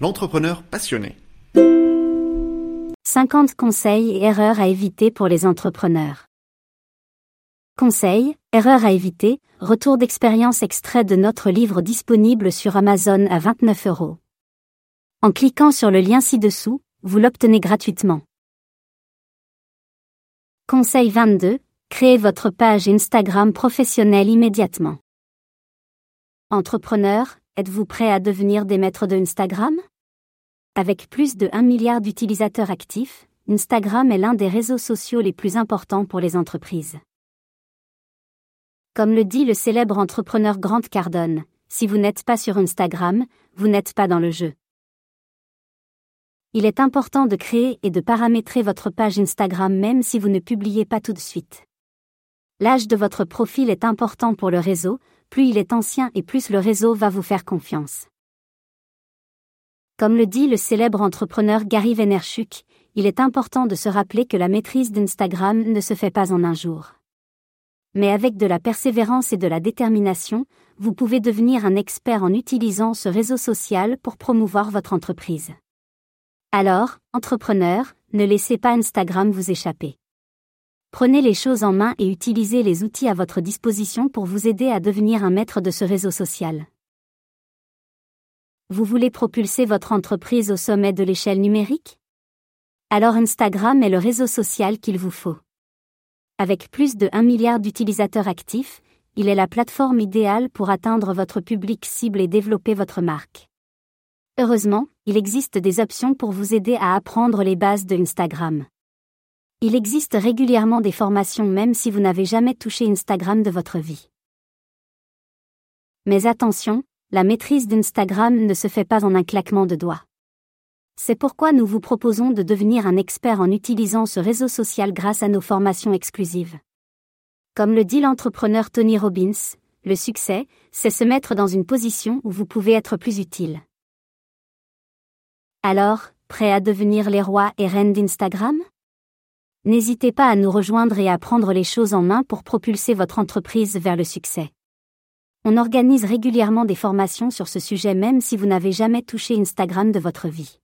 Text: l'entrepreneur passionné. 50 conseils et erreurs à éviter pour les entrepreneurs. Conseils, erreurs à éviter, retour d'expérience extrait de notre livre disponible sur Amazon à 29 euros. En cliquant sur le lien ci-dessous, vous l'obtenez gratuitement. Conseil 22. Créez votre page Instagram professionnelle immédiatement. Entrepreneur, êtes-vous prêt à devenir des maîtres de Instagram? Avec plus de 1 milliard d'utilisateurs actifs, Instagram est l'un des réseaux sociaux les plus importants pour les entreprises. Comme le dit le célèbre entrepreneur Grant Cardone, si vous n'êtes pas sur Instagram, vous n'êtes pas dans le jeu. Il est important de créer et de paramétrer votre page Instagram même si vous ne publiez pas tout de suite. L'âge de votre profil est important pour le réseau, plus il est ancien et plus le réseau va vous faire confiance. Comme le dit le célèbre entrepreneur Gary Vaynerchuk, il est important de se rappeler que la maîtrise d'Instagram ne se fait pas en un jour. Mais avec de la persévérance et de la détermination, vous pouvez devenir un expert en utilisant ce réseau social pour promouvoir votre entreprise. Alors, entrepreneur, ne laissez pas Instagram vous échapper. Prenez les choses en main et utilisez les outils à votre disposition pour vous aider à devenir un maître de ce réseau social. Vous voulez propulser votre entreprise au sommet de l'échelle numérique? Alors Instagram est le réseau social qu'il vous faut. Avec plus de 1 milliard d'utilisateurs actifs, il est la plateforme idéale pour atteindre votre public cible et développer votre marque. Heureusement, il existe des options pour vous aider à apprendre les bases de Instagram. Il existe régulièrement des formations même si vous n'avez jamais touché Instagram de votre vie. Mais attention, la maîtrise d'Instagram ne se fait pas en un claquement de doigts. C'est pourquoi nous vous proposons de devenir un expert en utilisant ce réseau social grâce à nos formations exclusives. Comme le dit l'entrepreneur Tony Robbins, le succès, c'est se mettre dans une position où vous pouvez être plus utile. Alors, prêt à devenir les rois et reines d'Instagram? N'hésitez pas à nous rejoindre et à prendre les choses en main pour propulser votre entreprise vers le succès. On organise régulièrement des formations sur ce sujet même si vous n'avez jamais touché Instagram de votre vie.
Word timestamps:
l'entrepreneur 0.00 0.62
passionné. 0.62 1.16
50 3.06 3.54
conseils 3.54 4.10
et 4.10 4.22
erreurs 4.24 4.58
à 4.58 4.66
éviter 4.66 5.10
pour 5.10 5.28
les 5.28 5.46
entrepreneurs. 5.46 6.26
Conseils, 7.78 8.34
erreurs 8.52 8.84
à 8.84 8.92
éviter, 8.92 9.40
retour 9.60 9.98
d'expérience 9.98 10.62
extrait 10.62 11.04
de 11.04 11.16
notre 11.16 11.50
livre 11.50 11.80
disponible 11.80 12.50
sur 12.50 12.76
Amazon 12.76 13.26
à 13.30 13.38
29 13.38 13.86
euros. 13.86 14.18
En 15.22 15.32
cliquant 15.32 15.70
sur 15.70 15.90
le 15.90 16.00
lien 16.00 16.20
ci-dessous, 16.20 16.80
vous 17.02 17.18
l'obtenez 17.18 17.60
gratuitement. 17.60 18.22
Conseil 20.68 21.10
22. 21.10 21.58
Créez 21.88 22.16
votre 22.16 22.50
page 22.50 22.88
Instagram 22.88 23.52
professionnelle 23.52 24.28
immédiatement. 24.28 24.98
Entrepreneur, 26.50 27.36
êtes-vous 27.56 27.86
prêt 27.86 28.10
à 28.10 28.18
devenir 28.18 28.64
des 28.64 28.78
maîtres 28.78 29.06
de 29.06 29.14
Instagram? 29.14 29.74
Avec 30.74 31.08
plus 31.08 31.36
de 31.36 31.48
1 31.52 31.62
milliard 31.62 32.00
d'utilisateurs 32.00 32.72
actifs, 32.72 33.28
Instagram 33.48 34.10
est 34.10 34.18
l'un 34.18 34.34
des 34.34 34.48
réseaux 34.48 34.78
sociaux 34.78 35.20
les 35.20 35.32
plus 35.32 35.56
importants 35.56 36.04
pour 36.04 36.18
les 36.18 36.36
entreprises. 36.36 36.98
Comme 38.94 39.12
le 39.12 39.24
dit 39.24 39.44
le 39.44 39.54
célèbre 39.54 39.98
entrepreneur 39.98 40.58
Grant 40.58 40.80
Cardone, 40.80 41.44
si 41.68 41.86
vous 41.86 41.96
n'êtes 41.96 42.24
pas 42.24 42.36
sur 42.36 42.58
Instagram, 42.58 43.24
vous 43.54 43.68
n'êtes 43.68 43.94
pas 43.94 44.08
dans 44.08 44.18
le 44.18 44.32
jeu. 44.32 44.54
Il 46.54 46.66
est 46.66 46.80
important 46.80 47.26
de 47.26 47.36
créer 47.36 47.78
et 47.84 47.90
de 47.90 48.00
paramétrer 48.00 48.62
votre 48.62 48.90
page 48.90 49.20
Instagram 49.20 49.72
même 49.72 50.02
si 50.02 50.18
vous 50.18 50.28
ne 50.28 50.40
publiez 50.40 50.84
pas 50.84 51.00
tout 51.00 51.12
de 51.12 51.20
suite. 51.20 51.64
L'âge 52.58 52.88
de 52.88 52.96
votre 52.96 53.24
profil 53.24 53.70
est 53.70 53.84
important 53.84 54.34
pour 54.34 54.50
le 54.50 54.58
réseau, 54.58 54.98
plus 55.30 55.48
il 55.48 55.58
est 55.58 55.72
ancien 55.72 56.10
et 56.14 56.22
plus 56.22 56.50
le 56.50 56.58
réseau 56.58 56.94
va 56.94 57.08
vous 57.08 57.22
faire 57.22 57.44
confiance. 57.44 58.08
Comme 59.96 60.16
le 60.16 60.26
dit 60.26 60.48
le 60.48 60.56
célèbre 60.56 61.00
entrepreneur 61.00 61.64
Gary 61.64 61.94
Vaynerchuk, 61.94 62.64
il 62.96 63.06
est 63.06 63.20
important 63.20 63.66
de 63.66 63.74
se 63.74 63.88
rappeler 63.88 64.26
que 64.26 64.36
la 64.36 64.48
maîtrise 64.48 64.92
d'Instagram 64.92 65.62
ne 65.62 65.80
se 65.80 65.94
fait 65.94 66.10
pas 66.10 66.32
en 66.32 66.44
un 66.44 66.54
jour. 66.54 66.94
Mais 67.94 68.10
avec 68.10 68.36
de 68.36 68.46
la 68.46 68.58
persévérance 68.58 69.32
et 69.32 69.36
de 69.36 69.46
la 69.46 69.60
détermination, 69.60 70.46
vous 70.78 70.92
pouvez 70.92 71.20
devenir 71.20 71.64
un 71.64 71.76
expert 71.76 72.24
en 72.24 72.32
utilisant 72.32 72.92
ce 72.92 73.08
réseau 73.08 73.36
social 73.36 73.96
pour 73.98 74.16
promouvoir 74.16 74.70
votre 74.70 74.92
entreprise. 74.92 75.52
Alors, 76.50 76.98
entrepreneur, 77.12 77.94
ne 78.12 78.24
laissez 78.24 78.58
pas 78.58 78.72
Instagram 78.72 79.30
vous 79.30 79.50
échapper. 79.50 79.96
Prenez 80.94 81.22
les 81.22 81.34
choses 81.34 81.64
en 81.64 81.72
main 81.72 81.96
et 81.98 82.08
utilisez 82.08 82.62
les 82.62 82.84
outils 82.84 83.08
à 83.08 83.14
votre 83.14 83.40
disposition 83.40 84.08
pour 84.08 84.26
vous 84.26 84.46
aider 84.46 84.68
à 84.68 84.78
devenir 84.78 85.24
un 85.24 85.30
maître 85.30 85.60
de 85.60 85.72
ce 85.72 85.84
réseau 85.84 86.12
social. 86.12 86.68
Vous 88.70 88.84
voulez 88.84 89.10
propulser 89.10 89.64
votre 89.64 89.90
entreprise 89.90 90.52
au 90.52 90.56
sommet 90.56 90.92
de 90.92 91.02
l'échelle 91.02 91.40
numérique? 91.40 91.98
Alors 92.90 93.16
Instagram 93.16 93.82
est 93.82 93.88
le 93.88 93.98
réseau 93.98 94.28
social 94.28 94.78
qu'il 94.78 94.96
vous 94.96 95.10
faut. 95.10 95.36
Avec 96.38 96.70
plus 96.70 96.94
de 96.94 97.08
1 97.10 97.22
milliard 97.24 97.58
d'utilisateurs 97.58 98.28
actifs, 98.28 98.80
il 99.16 99.26
est 99.26 99.34
la 99.34 99.48
plateforme 99.48 99.98
idéale 99.98 100.48
pour 100.48 100.70
atteindre 100.70 101.12
votre 101.12 101.40
public 101.40 101.84
cible 101.86 102.20
et 102.20 102.28
développer 102.28 102.74
votre 102.74 103.02
marque. 103.02 103.48
Heureusement, 104.38 104.86
il 105.06 105.16
existe 105.16 105.58
des 105.58 105.80
options 105.80 106.14
pour 106.14 106.30
vous 106.30 106.54
aider 106.54 106.76
à 106.76 106.94
apprendre 106.94 107.42
les 107.42 107.56
bases 107.56 107.84
de 107.84 107.96
Instagram. 107.96 108.64
Il 109.60 109.74
existe 109.74 110.14
régulièrement 110.14 110.80
des 110.80 110.92
formations 110.92 111.46
même 111.46 111.74
si 111.74 111.90
vous 111.90 112.00
n'avez 112.00 112.24
jamais 112.24 112.54
touché 112.54 112.86
Instagram 112.86 113.42
de 113.42 113.50
votre 113.50 113.78
vie. 113.78 114.08
Mais 116.06 116.26
attention, 116.26 116.84
la 117.10 117.24
maîtrise 117.24 117.66
d'Instagram 117.68 118.34
ne 118.34 118.54
se 118.54 118.68
fait 118.68 118.84
pas 118.84 119.04
en 119.04 119.14
un 119.14 119.24
claquement 119.24 119.66
de 119.66 119.76
doigts. 119.76 120.04
C'est 120.96 121.16
pourquoi 121.16 121.52
nous 121.52 121.66
vous 121.66 121.80
proposons 121.80 122.30
de 122.30 122.42
devenir 122.42 122.86
un 122.86 122.96
expert 122.96 123.40
en 123.40 123.50
utilisant 123.50 124.06
ce 124.06 124.20
réseau 124.20 124.48
social 124.48 124.92
grâce 124.92 125.22
à 125.22 125.28
nos 125.28 125.40
formations 125.40 125.92
exclusives. 125.92 126.58
Comme 127.54 127.72
le 127.72 127.84
dit 127.84 128.00
l'entrepreneur 128.00 128.70
Tony 128.70 128.98
Robbins, 128.98 129.56
le 129.84 129.96
succès, 129.96 130.46
c'est 130.72 130.90
se 130.90 131.04
mettre 131.04 131.34
dans 131.34 131.46
une 131.46 131.64
position 131.64 132.20
où 132.24 132.30
vous 132.30 132.46
pouvez 132.46 132.72
être 132.72 132.96
plus 132.96 133.18
utile. 133.18 133.60
Alors, 135.62 136.10
prêt 136.28 136.52
à 136.52 136.60
devenir 136.60 137.10
les 137.10 137.22
rois 137.22 137.52
et 137.58 137.66
reines 137.66 137.92
d'Instagram? 137.92 138.56
N'hésitez 139.66 140.12
pas 140.12 140.28
à 140.28 140.36
nous 140.36 140.50
rejoindre 140.50 140.98
et 140.98 141.08
à 141.08 141.16
prendre 141.16 141.54
les 141.54 141.64
choses 141.64 141.94
en 141.94 142.02
main 142.02 142.22
pour 142.22 142.42
propulser 142.42 142.92
votre 142.92 143.18
entreprise 143.18 143.78
vers 143.78 143.96
le 143.96 144.04
succès. 144.04 144.50
On 145.46 145.56
organise 145.56 146.04
régulièrement 146.04 146.66
des 146.66 146.74
formations 146.74 147.30
sur 147.30 147.48
ce 147.48 147.60
sujet 147.60 147.94
même 147.94 148.20
si 148.20 148.36
vous 148.36 148.44
n'avez 148.44 148.72
jamais 148.72 149.00
touché 149.00 149.40
Instagram 149.40 149.90
de 149.90 149.98
votre 149.98 150.28
vie. 150.28 150.58